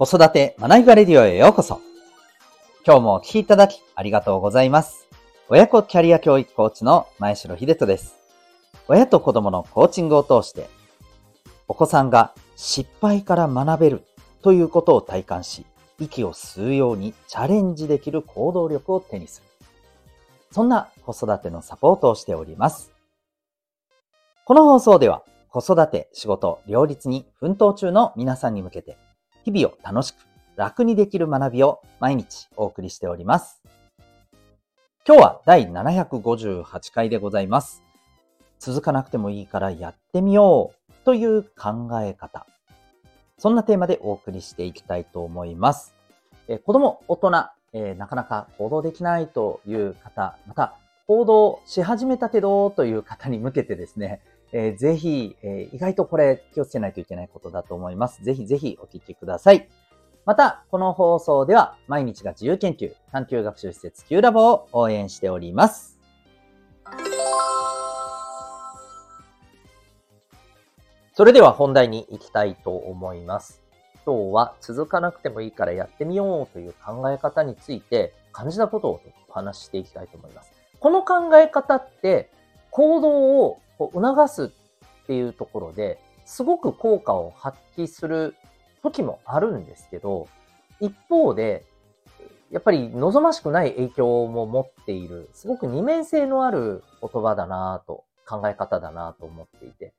[0.00, 1.80] 子育て学びバレディオへようこそ。
[2.86, 5.08] 今日もお聞きいただきありがとうございます。
[5.48, 8.14] 親子キャリア教育コーチの前城秀人です。
[8.86, 10.68] 親と子供のコーチングを通して、
[11.66, 14.04] お子さんが失敗から学べる
[14.40, 15.66] ということを体感し、
[15.98, 19.66] 息を吸うようにチャレンジできる行動力を手にする。
[20.52, 22.92] そんな子育てのサポートをしております。
[24.44, 28.96] この放送では子育て、仕事、両立に奮闘中の皆さんに向けて
[29.44, 33.62] 日々を楽しく楽にできる学びを毎日お送りしております。
[35.06, 37.82] 今日は第758回でございます。
[38.58, 42.46] 続かなくてもいいからやってみようという考え方。
[43.38, 45.94] そんなテーマでお送りしていきたいと思います。
[46.48, 50.74] え子供、大人、え、なかなか行動できないという方、また
[51.06, 54.20] 行動し始めたけどという方に向けてですね、
[54.52, 58.24] えー、ぜひ、えー、意外とこれ気をつけないといけないことだと思います。
[58.24, 59.68] ぜひぜひお聞きください。
[60.24, 65.98] また、この放送では毎日が自由研究、探究学習施設 Q ラボを応援しております。
[71.14, 73.60] それでは本題に行きたいと思います。
[74.06, 80.52] 今日は続かなくてもいいからやってみようという考え方について感じたことをお話ししていきたいと思います。
[80.78, 82.30] この考え方って
[82.70, 83.08] 行動
[83.40, 85.98] を促すっていうところで
[86.28, 88.34] すごく効果を発揮する
[88.82, 90.28] 時もあるんですけど、
[90.78, 91.64] 一方で、
[92.50, 99.94] やっぱり望ましくない影響も持っている、すごく二面性のある言葉だなと、考え方だなと思っていて、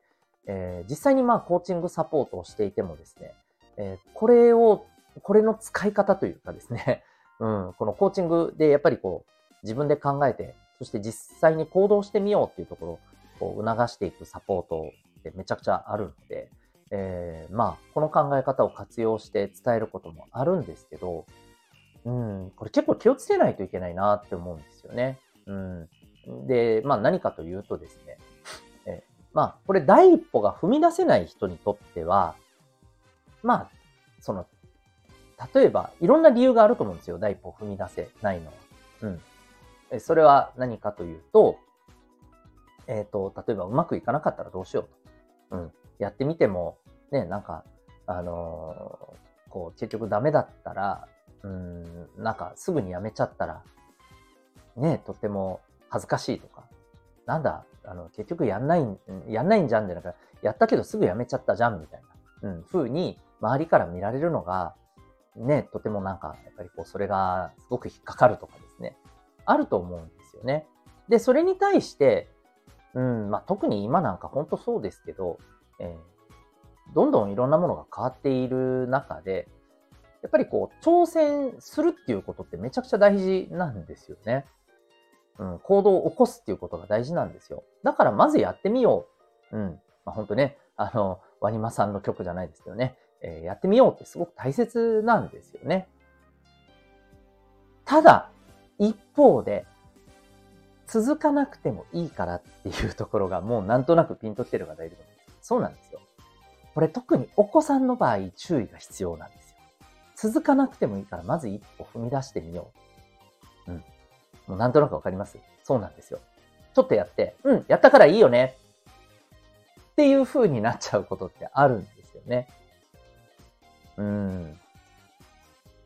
[0.46, 3.34] えー、実際にまあコーチングサポートをしていてもですね、
[3.78, 4.86] えー、これを、
[5.24, 7.04] これの使い方というかですね、
[7.40, 9.32] うん、このコーチングでやっぱりこう、
[9.64, 13.00] 自分で考えて、そして実際に行動してみようっていうところ
[13.40, 16.52] こう促していくサポートってめちゃくちゃあるので、
[16.92, 21.26] えー、まあ、この考え方を活用して伝えることもあるんですけど、
[22.06, 25.20] うん、これ結構気をつけないといけないなって思うんですよね。
[25.46, 25.90] うん。
[26.48, 28.18] で、まあ何かというとですね、
[28.86, 32.36] え、まあ、これ第一歩が踏み出せない人にとっては、
[33.44, 33.70] まあ、
[34.20, 34.48] その、
[35.54, 37.20] 例えば、いろんな理由があると思うんですよ。
[37.20, 38.54] 第一歩踏み出せないのは。
[39.92, 40.00] うん。
[40.00, 41.58] それは何かというと、
[42.90, 44.82] えっ、ー、と、例えばうまくいかなかったらどうしよ
[45.52, 45.58] うと。
[45.58, 45.72] うん。
[46.00, 46.80] やってみても、
[47.12, 47.64] ね、なんか、
[48.08, 51.08] あのー、こう、結局ダメだったら、
[51.44, 51.84] うん、
[52.18, 53.64] なんかすぐにやめちゃったら、
[54.76, 56.64] ね、とても恥ずかしいとか、
[57.28, 58.98] なんだ、あの、結局やんない、
[59.28, 62.02] やんないんじゃんで、なんか、やったけどすぐやめちゃったじゃん、みたい
[62.42, 64.74] な、うん、風に周りから見られるのが、
[65.36, 68.98] ね、とてもなんか、やっぱりこう、それがすごく引っかかるとかですね、
[69.46, 70.66] あると思うんですよね。
[71.08, 72.30] で、それに対して、
[72.94, 75.40] うん、まあ、特に今なんか本当そうですけど、
[75.80, 79.48] えー、どんどんいろんなものが変わっている中で、
[80.22, 84.46] やっぱりこう、挑戦するっていうことってめちゃくちゃ大事なんですよね。
[85.38, 87.64] うん、行動を起こすっていうことが大事なんですよ。
[87.84, 89.08] だからまずやってみよ
[89.52, 89.58] う。
[89.58, 89.80] うん。
[90.06, 95.88] まあ、本当ね、あの、ワニマさんの曲じゃないですけどね、えー、やってみようってすごく大切なんですよね。
[97.86, 98.30] ただ、
[98.78, 99.66] 一方で、
[100.92, 105.32] 続かなくてもいいからっていうところがもうなんとなくピンときてる方いると思う。
[105.42, 106.00] そうなんですよ。
[106.74, 109.56] これ特にお子さんの場合注意が必要なんですよ。
[110.16, 112.72] 続かなくてもいいからまず一歩踏み出してみよ
[113.68, 113.72] う。
[113.72, 113.84] うん。
[114.48, 115.38] もうなんとなくわかります？
[115.64, 116.20] そうなんですよ。
[116.74, 118.56] ちょっとやって、うん、やったからいいよね。
[119.92, 122.48] っていう風になっちゃうことってあるんですよね。
[123.98, 124.60] うん。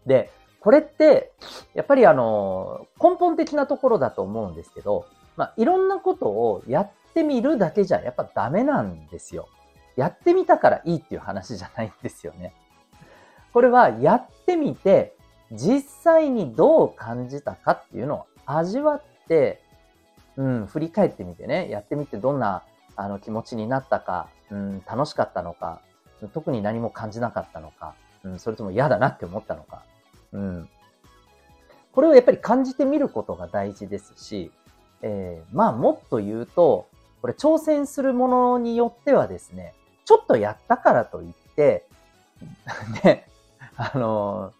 [0.06, 1.31] で、これって、
[1.74, 9.48] やっぱりあの、根本的なところだと思うんですけど、まあ、いろんなことをやってみるだけじゃやっぱダメなんですよ。
[9.96, 12.54] やってみたからいいっていう話じゃないんですよね。
[13.54, 15.16] これはやってみて、
[15.52, 19.62] 実際にどう感じたかっていうのを味わって、
[20.36, 22.64] うん、振り返ってみてね、やってみてどんな
[22.96, 25.81] あの気持ちになったか、うん、楽しかったのか、
[26.34, 27.94] 特に何も感じなかったのか、
[28.24, 29.84] うん、それとも嫌だなって思ったのか、
[30.31, 30.69] うん。
[31.94, 34.51] これをやっぱり感じてみることが大事ですし、
[35.01, 36.88] えー、まあもっと言うと、
[37.22, 39.74] これ挑戦するものによってはですね、
[40.06, 41.86] ちょっとやったからといって、
[43.04, 43.28] ね、
[43.78, 44.54] あの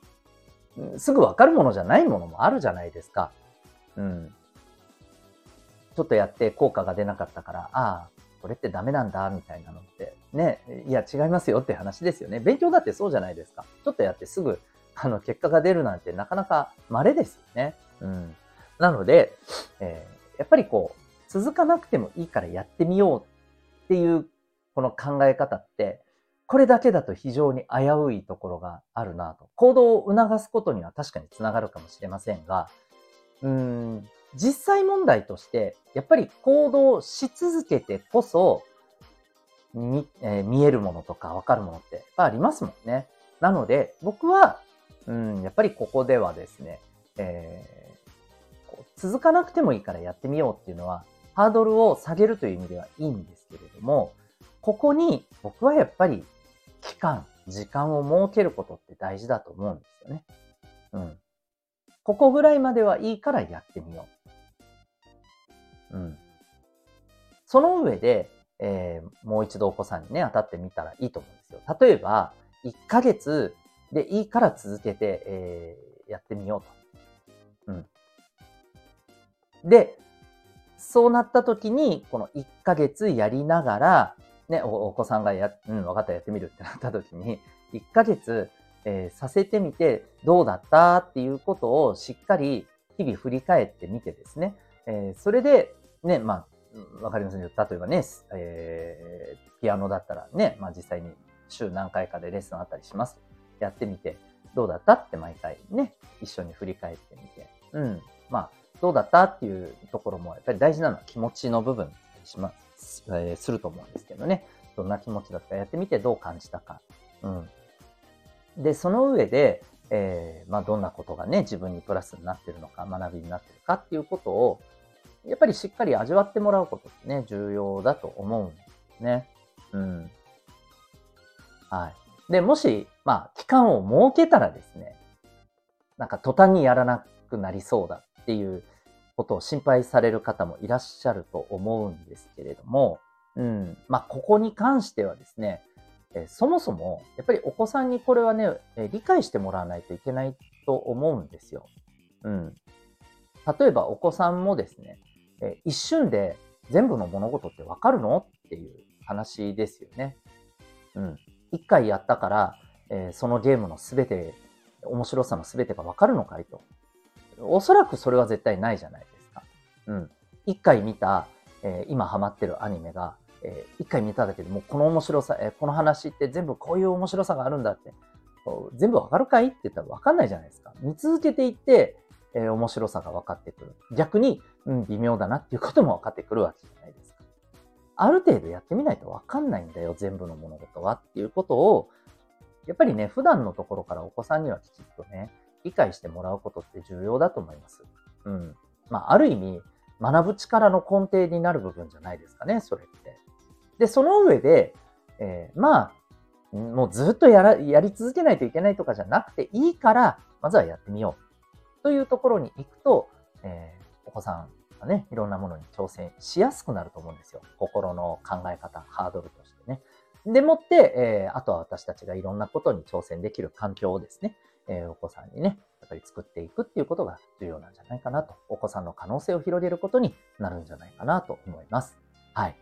[0.80, 3.32] ー、すぐわかるものじゃないものもあるじゃないですか。
[3.98, 4.34] うん。
[5.96, 8.08] ちょっとやって効果が出なかったから、ああ、
[8.42, 10.14] これってダメなんだ、みたいなのって。
[10.34, 12.40] ね、いや違いますよって話ですよね。
[12.40, 13.66] 勉強だってそうじゃないですか。
[13.84, 14.60] ちょっとやってすぐ
[14.96, 17.76] あの、結果が出るなんてなかなか稀ですよね。
[18.02, 18.36] うん。
[18.80, 19.38] なので、
[19.80, 23.22] えー、やっぱりこう、続かなくてもいいからやってみよう
[23.86, 24.26] っていう、
[24.76, 26.02] この考え方って、
[26.46, 29.50] これだけだと非常に危ういところがあるなと。
[29.56, 32.70] 行動を促すことには確かにつながるかもしれませんが、
[33.42, 38.64] うん、実際問題として、やっぱり行動し続けてこそ、
[39.74, 43.08] 見、えー、見えるものとかわかるものってやっぱありますもんね。
[43.40, 44.60] なので、僕は、
[45.08, 46.80] うん、やっぱりここではですね、
[47.18, 54.14] えー、続かなくてもいいからやってみようっていうのは、ハードルを下げるという意味ではいいんですけれども、
[54.62, 56.24] ここに僕はやっぱり
[56.82, 60.24] 期間、時間を設けることって大事だと思うんですよね。
[60.94, 61.18] うん。
[62.04, 64.08] ここぐらいまではいいからやってみよ
[65.92, 65.98] う。
[65.98, 66.18] うん。
[67.46, 68.30] その上で、
[68.60, 71.78] えー、もう一度お子さんにね、当たってみたらいいと思うんですよ。
[71.80, 72.34] 例えば、
[72.64, 73.56] 1ヶ月
[73.94, 76.64] でいいから続けて、えー、やってみよ
[77.68, 77.74] うと。
[77.74, 77.86] うん。
[79.70, 79.98] で、
[80.78, 84.16] そうなった時に、この1ヶ月やりながら、
[84.50, 87.40] ね、お子さんがや、うん、分かったやってみるってなった時に、
[87.74, 88.50] 1ヶ月、
[88.86, 92.68] えー、させてみてどうだったっていうことをしっかり
[92.98, 94.56] 日々振り返ってみてですね、
[94.86, 95.74] えー、それで、
[96.04, 96.46] ね、ま
[97.02, 97.44] あ、わかりますね。
[97.46, 98.04] 例えばね、
[98.36, 101.12] えー、ピアノだったらね、まあ実際に
[101.48, 103.18] 週何回かでレッスンあったりします。
[103.64, 104.18] やってみて、
[104.56, 108.02] どうだったって毎回ね、一緒に振り返ってみて、うん。
[108.30, 108.52] まあ、
[108.82, 111.92] どうだったっていうところも、やっぱり大事なのは気持ちの部分
[112.24, 114.46] します、えー、すると思うんですけどね。
[114.76, 116.82] どんな気持ちだったかやってみてどう感じたか。
[117.22, 117.50] うん。
[118.58, 124.60] で、その上で、えー、まあ、どんなことがね、自分にプラスになってるのか、学びになってるかっていうことを、
[125.26, 128.56] やっぱりしっかり味わってもらうことってね、重要だと思うんで
[128.98, 129.30] すね。
[129.72, 130.12] うん。
[131.70, 132.32] はい。
[132.32, 134.96] で、もし、まあ、期間を設けたらですね、
[135.98, 138.64] なんか途端にやらなくなりそうだっていう
[139.18, 143.00] ことを心配される方もいらっしゃると思うんですけれども、
[143.36, 143.78] うん。
[143.90, 145.62] まあ、ここに関してはですね、
[146.16, 151.66] えそもそも、やっぱりお子さんにこれはね、え理解してもらわないといけないと思うんですよ。
[152.24, 152.56] うん。
[153.60, 155.00] 例えばお子さんもですね、
[155.42, 156.38] え一瞬で
[156.70, 158.72] 全部の物事ってわかるのっていう
[159.06, 160.16] 話ですよね。
[160.96, 161.18] うん。
[161.52, 162.56] 一回やったから、
[162.94, 164.36] えそのゲームのすべて、
[164.84, 166.62] 面白さのすべてがわかるのかいと。
[167.40, 169.44] おそらくそれは絶対ないじゃないですか。
[169.88, 170.12] うん。
[170.46, 171.28] 一回見た、
[171.64, 177.94] え今ハマってるアニメが、えー、一回見ただけでもこの面白さ、えー、この話って全部こういう面白さがあるんだって、
[178.76, 180.74] 全部わかるかいって言ったらわかんないじゃないですか。
[180.82, 181.96] 見続けていって、
[182.34, 183.76] えー、面白さが分かってくる。
[183.96, 187.24] 逆に、うん、微妙だなっていうことも分かってくるわけじゃないですか。
[187.96, 191.90] ある程度やってみないと分かんないんだよ、全部の物事はっていうことを、
[192.68, 195.30] やっぱりね、普段のところからお子さんにはきちっとね、
[195.64, 197.84] 理解してもらうことって重要だと思います。
[198.26, 198.56] うん。
[198.90, 199.62] まあ、ある意味、
[200.02, 203.18] 学ぶ力の根底になる部分じゃないですかね、それって。
[203.80, 204.76] で、その上で、
[205.20, 205.92] えー、ま
[206.54, 211.16] あ、もうずっとやら、やり続けないといけないとかじゃなくていいから、まずはやってみよ
[211.80, 211.84] う。
[211.84, 213.10] というところに行くと、
[213.44, 214.50] えー、お子さん
[214.80, 217.42] がね、いろんなものに挑戦しやすくなると思うんですよ。
[217.58, 219.82] 心の考え方、ハードルとしてね。
[220.26, 224.36] でもって、えー、あとは私たちがいろんなことに挑戦できる環境をですね、
[224.68, 228.36] えー、お子さんにね、やっぱり作っていくっていうことが重要なんじゃないかなと。
[228.48, 231.98] お子さんの可能性を広げることになるんじゃないかなと思います。
[232.34, 232.56] はい。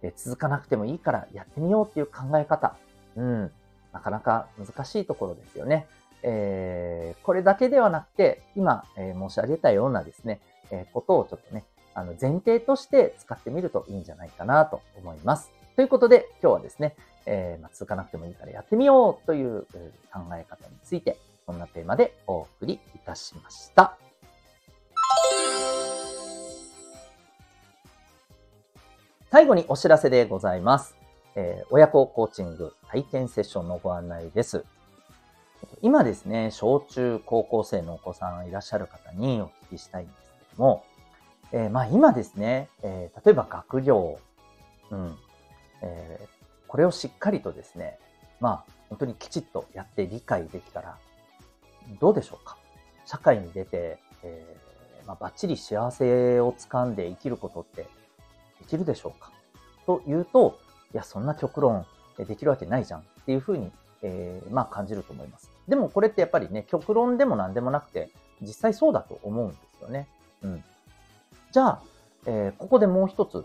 [0.00, 2.76] で続かなくてもいいからやってみようっていう考え方。
[3.16, 3.52] うん。
[3.92, 5.88] なかなか難しいところですよね。
[6.22, 15.57] えー、これだけではなくて、今、えー、申し上げたようなですね、えー、ことをちょっとね、あの前提として使ってみるといいんじゃないかなと思います。
[15.78, 19.60] ということで、今日はですね、えーまあ、続かなくてもいいからやってみようという
[20.12, 23.96] 考え方について、こんなテーマでお送りいたしました。
[29.30, 30.96] 最後にお知らせでございます。
[31.36, 34.64] えー、親子コーチング体験セッションのご案内です。
[35.80, 40.84] 今ですね、小中高校生のお子さんいらっしゃる方にお聞きしたいんですけども、
[41.52, 44.18] えー、まあ今ですね、えー、例えば学業、
[44.90, 45.16] うん、
[45.82, 46.28] えー、
[46.66, 47.98] これをしっかりとですね、
[48.40, 50.96] まあ本当にきちっとやって理解できたら、
[52.00, 52.56] どうでしょうか？
[53.06, 57.88] 社会に出て、えーまあ、バッチリ幸せをつかんで生きることってで
[58.68, 59.32] きるでしょうか？
[59.86, 60.58] と言うと、
[60.92, 61.86] いや、そんな極論
[62.18, 65.50] できるわけないじゃんっていうふうに、えー、まあ感じると思います。
[65.66, 70.08] でもこれってやっぱりね、極論でも何でもなくて、実際そうだと思うんですよね。
[70.42, 70.64] うん。
[71.52, 71.82] じゃあ、
[72.30, 73.42] えー、ここでもう一つ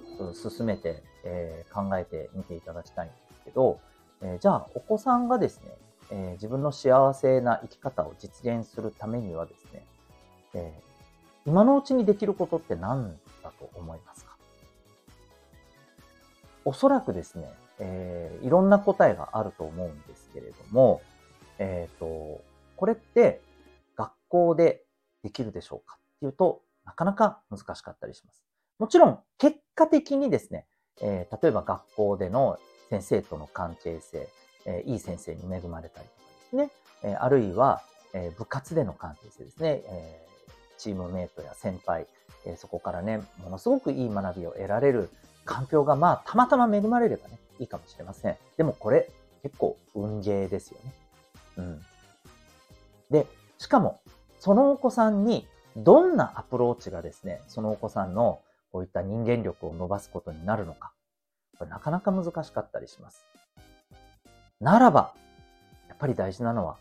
[0.49, 3.79] 進めて、えー、考えてみていただきたいんですけど、
[4.21, 5.71] えー、じゃあ、お子さんがですね、
[6.11, 9.85] えー、自分の幸せな生き方を実現するためにはですね、
[10.53, 14.35] えー、今のうちにできることって何だと思いますか？
[16.65, 17.49] おそらくですね、
[17.79, 21.01] えー、いろんな答えがあると思うんですけれども、
[21.57, 22.41] えっ、ー、と、
[22.75, 23.39] これって
[23.95, 24.83] 学校で
[25.23, 28.43] できるでしょうかっていうと、なかなか難しかったりします。
[28.79, 30.65] もちろん、結果的にですね、
[31.01, 32.57] えー、例えば学校での
[32.89, 34.29] 先生との関係性、
[34.65, 36.71] えー、いい先生に恵まれたりとかですね、
[37.03, 37.81] えー、あるいは、
[38.15, 40.27] え部活での関係性ですね、え
[40.77, 42.05] チームメイトや先輩、
[42.45, 45.09] えそこからね、ものすごくいい学びを得られる
[45.45, 48.37] 環境が、まあ、たまたま恵まれればね、いいかもしれません。
[48.57, 49.09] でもこれ、
[49.41, 50.93] 結構運ゲーですよね。
[51.57, 51.81] うん。
[53.09, 53.27] で、
[53.57, 54.01] しかも、
[54.39, 58.41] そのお子さんにどんなアプローチがですね、そのお子さんの
[58.73, 60.93] こういった人間力を伸ばすことになるのか。
[61.59, 63.23] これなかなか難しかったりします。
[64.59, 65.13] ならば、
[65.87, 66.77] やっぱり大事なのは、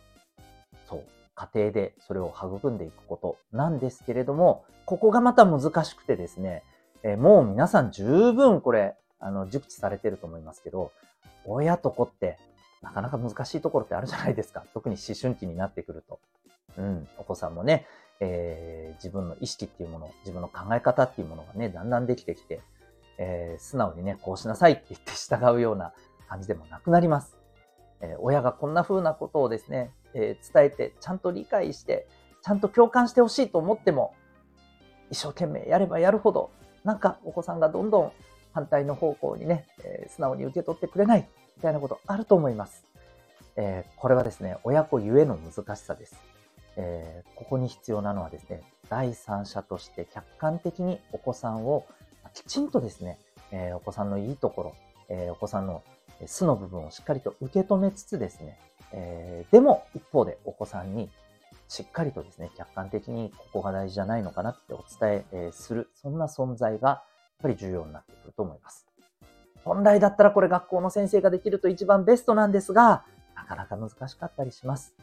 [0.88, 6.64] そう、家庭でそれを育んでいくことなんですけれども、ここがまた難しくてですね、
[7.02, 10.92] えもう皆さん十分これ、あの、熟知されてると思いますけど、
[11.44, 12.38] 親と子って
[12.80, 14.64] なかなか難しいところってあるじゃないですか。
[14.72, 16.20] 特に思春期になってくると。
[16.78, 17.86] うん、お子さんもね、
[18.24, 22.60] えー、自分の意識っていうもの、自分の考え方っていうものがね、だんだんできてきて、
[23.18, 25.92] えー、素直にね、こうしなさいって言って従うような
[26.28, 27.36] 感じでもなくなります。
[28.00, 32.06] えー、親がこんな風なことをですね、え伝えて、ちゃんと理解して、
[32.42, 34.14] ちゃんと共感してほしいと思っても、
[35.10, 36.50] 一生懸命やればやるほど、
[36.84, 38.12] なんかお子さんがどんどん
[38.52, 42.84] 反対の方向にね、え素直に受け取ってくれない、みたいなことあると思います。
[43.56, 46.32] えこれはですね、親子ゆえの難しさです。
[46.76, 51.86] えここに必要なのはですね、第三者として客観的にお子さんを
[52.34, 53.18] きちんとですね、
[53.50, 54.74] えお子さんのいいところ、
[55.08, 55.82] えお子さんの
[56.26, 58.58] 素の部分をしっかりと受け止めつつですね、
[58.92, 61.10] えー、でも一方でお子さんに
[61.68, 67.04] しっかりとですね、客観的にここが大事じゃないのかなってお伝えする、そんな存在がやっ
[67.42, 68.86] ぱり重要になってくると思います。
[69.64, 74.94] 本来だったらこれ学校の先生ができると一番ベストなんですが、なかなか難しかったりします。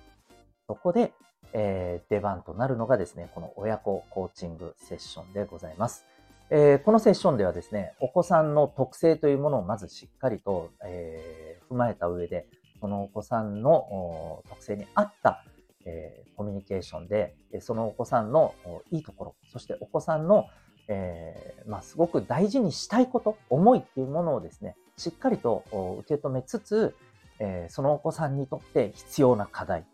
[0.67, 1.13] そこで、
[1.53, 6.05] えー、出番となるのがですね、この親子コーチングセッションでございます。
[6.51, 12.47] えー、このセッションではですね、お子さんの特性というものをまずしっかりと、えー、踏まえた上で、
[12.79, 15.43] そのお子さんの特性に合った、
[15.85, 18.55] えー、コミュニケーションで、そのお子さんの
[18.91, 20.47] いいところ、そしてお子さんの、
[20.87, 25.63] え、まあ、すごく大事にしたいこと、思いっていうものをですね、しっかりと
[25.99, 26.95] 受け止めつつ、
[27.37, 29.85] え、そのお子さんにとって必要な課題、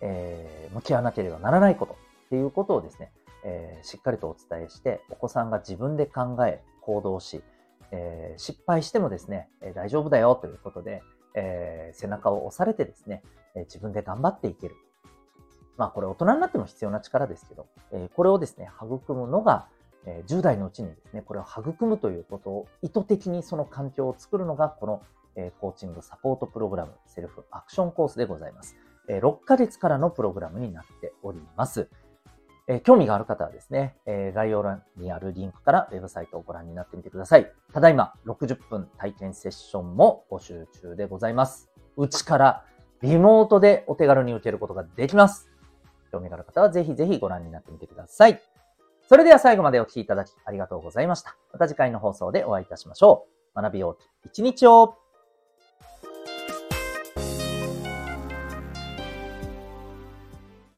[0.00, 3.10] えー、向き合わなければならないことっていうことをですね、
[3.44, 7.42] えー、しっかりとお伝えして、お子さんが自分で考え、行動し、
[7.90, 11.02] えー、失敗してもですね、えー、大丈夫だよということで、
[11.34, 13.22] えー、背中を押されてですね、
[13.54, 14.74] え自分で頑張っていける。
[15.76, 19.68] まあこれ大人になっても必要な力ですけど、えこれをですね、育むのが、
[20.06, 25.02] え10代のうちにですね、これを育むということを意図的にその環境を作るのが、この、
[25.36, 28.76] えコーチングサポートプログラム、セルフアクションコースでございます。
[29.08, 31.88] え6ヶ月からのプログラムになっております。
[32.68, 37.50] え興味がある方はですね、え概要欄にあるリンクからウェブサイトをご覧になってみてください。
[37.72, 41.70] ただいま60分体験セッションも募集中でございます。
[41.96, 42.64] うちから
[43.00, 45.48] リモートでお手軽に受けることができます。
[46.12, 48.42] 興味がある方はぜひぜひご覧になってみてください。
[49.08, 51.36] それでは最後までお聴きいただきありがとうございました。
[51.52, 53.62] また次回の放送でお会いいたしましょう。
[53.62, 54.98] 学びよう一日を